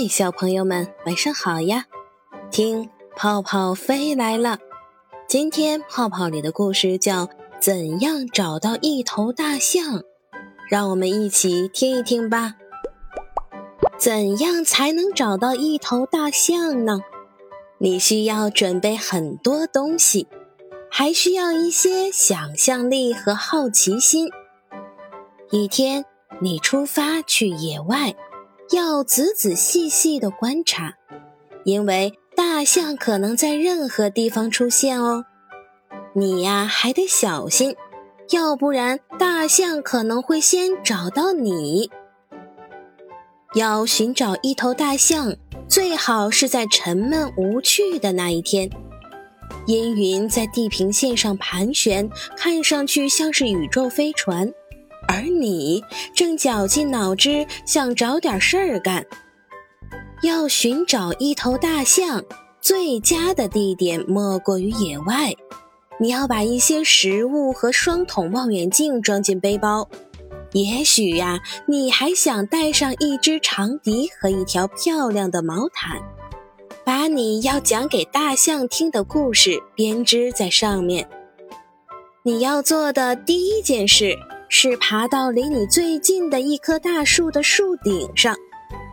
[0.00, 1.86] 嗨，小朋友们，晚上好呀！
[2.52, 4.56] 听，泡泡飞来了。
[5.26, 7.26] 今天泡泡里的故事叫
[7.58, 9.98] 《怎样找到一头大象》，
[10.68, 12.54] 让我们一起听一听吧。
[13.98, 17.00] 怎样才能找到一头大象呢？
[17.78, 20.28] 你需要准备很多东西，
[20.88, 24.28] 还需要一些想象力和好奇心。
[25.50, 26.04] 一天，
[26.40, 28.14] 你出发去野外。
[28.70, 30.94] 要仔仔细细的观察，
[31.64, 35.24] 因为大象可能在任何地方出现哦。
[36.14, 37.74] 你呀还得小心，
[38.30, 41.90] 要不然大象可能会先找到你。
[43.54, 45.34] 要寻找一头大象，
[45.66, 48.68] 最好是在沉闷无趣的那一天。
[49.66, 54.52] 阴云在地平线上盘旋，看上去像是宇宙飞船。
[55.08, 55.82] 而你
[56.14, 59.04] 正绞尽脑汁想找点事儿干。
[60.22, 62.22] 要寻找一头大象，
[62.60, 65.32] 最佳的地点莫过于野外。
[66.00, 69.88] 你要把一些食物和双筒望远镜装进背包。
[70.52, 76.00] 也许呀，你还想带上一支长笛和一条漂亮的毛毯，
[76.84, 81.08] 把你要讲给大象听的故事编织在上面。
[82.22, 84.16] 你要做的第一件事。
[84.50, 88.34] 是爬到离你最近的一棵大树的树顶上，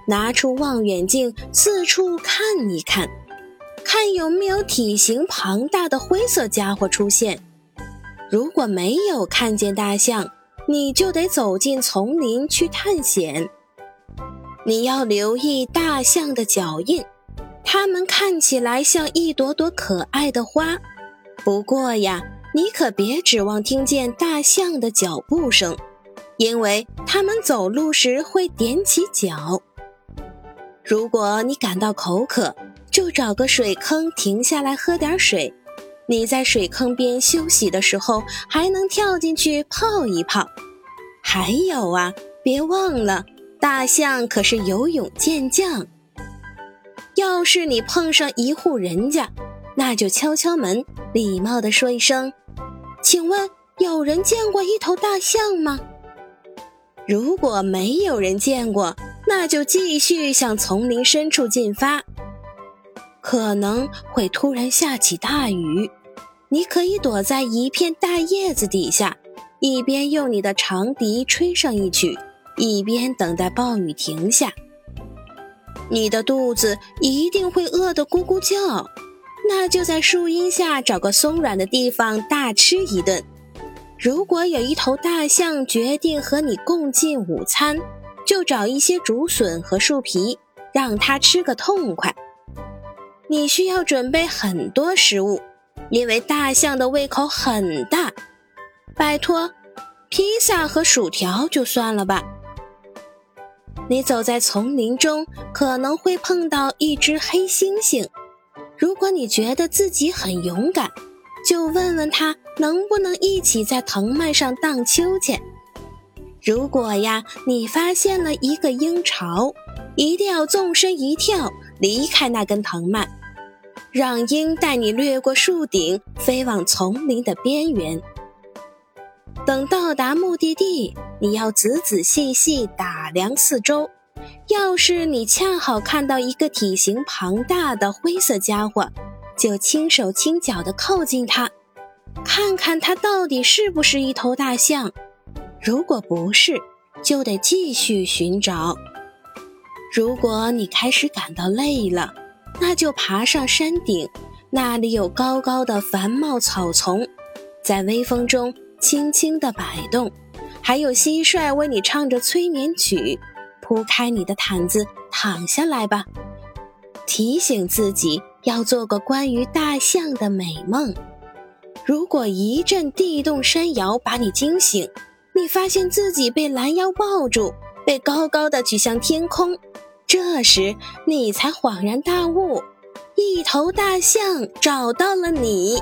[0.06, 3.09] 拿出望远镜四处看一看，
[3.84, 7.39] 看有没有体型庞大的灰色家伙出现。
[8.30, 10.30] 如果没有看见大象，
[10.67, 13.50] 你就得走进丛林去探险。
[14.66, 17.03] 你要留意大象的脚印，
[17.64, 20.78] 它们看起来像一朵朵可爱的花。
[21.44, 22.22] 不过呀。
[22.56, 25.75] 你可别指望听见大象的脚步声，
[26.38, 29.62] 因为它们走路时会踮起脚。
[30.81, 32.56] 如果你感到口渴，
[32.89, 35.53] 就找个水坑停下来喝点水。
[36.08, 40.47] 你在水坑边休息的时候，还能跳进去泡一泡。
[41.22, 43.25] 还有啊，别忘了，
[43.59, 45.85] 大象可是游泳健将。
[47.16, 49.30] 要是你碰上一户人家，
[49.75, 52.31] 那就敲敲门，礼貌地说一声。
[53.06, 55.80] 请问有人见过一头大象吗？
[57.08, 58.96] 如果没有人见过，
[59.28, 62.04] 那就继续向丛林深处进发。
[63.22, 65.92] 可能会突然下起大雨，
[66.50, 69.16] 你可以躲在一片大叶子底下，
[69.60, 72.18] 一边用你的长笛吹上一曲，
[72.58, 74.52] 一边等待暴雨停下。
[75.92, 78.90] 你的肚子一定会饿得咕咕叫。
[79.47, 83.23] 那就在树荫下找个松软的地方大吃一顿。
[83.97, 87.79] 如果有一头大象决定和你共进午餐，
[88.25, 90.38] 就找一些竹笋和树皮，
[90.73, 92.13] 让它吃个痛快。
[93.28, 95.41] 你需要准备很多食物，
[95.89, 98.12] 因为大象的胃口很大。
[98.95, 99.51] 拜托，
[100.09, 102.23] 披萨和薯条就算了吧。
[103.88, 108.07] 你走在丛林中，可能会碰到一只黑猩猩。
[108.78, 110.90] 如果你觉得自己很勇敢，
[111.47, 115.41] 就问问他能不能一起在藤蔓上荡秋千。
[116.44, 119.53] 如果呀，你发现了一个鹰巢，
[119.96, 123.08] 一定要纵身一跳，离开那根藤蔓，
[123.91, 128.02] 让鹰带你掠过树顶，飞往丛林的边缘。
[129.46, 133.90] 等到达目的地，你要仔仔细细打量四周。
[134.50, 138.88] 要是你恰好看到一个体型庞大的灰色家伙，
[139.35, 141.50] 就轻手轻脚地靠近它，
[142.23, 144.91] 看看它到底是不是一头大象。
[145.59, 146.53] 如果不是，
[147.03, 148.75] 就得继续寻找。
[149.91, 152.13] 如果你开始感到累了，
[152.62, 154.07] 那就爬上山顶，
[154.51, 157.07] 那里有高高的繁茂草丛，
[157.63, 160.12] 在微风中轻轻地摆动，
[160.62, 163.19] 还有蟋蟀为你唱着催眠曲。
[163.68, 166.06] 铺开你的毯子，躺下来吧。
[167.07, 170.94] 提醒自己要做个关于大象的美梦。
[171.84, 174.88] 如果一阵地动山摇把你惊醒，
[175.34, 177.54] 你发现自己被拦腰抱住，
[177.86, 179.57] 被高高的举向天空，
[180.06, 180.75] 这时
[181.07, 182.62] 你才恍然大悟：
[183.16, 185.80] 一头大象找到了你。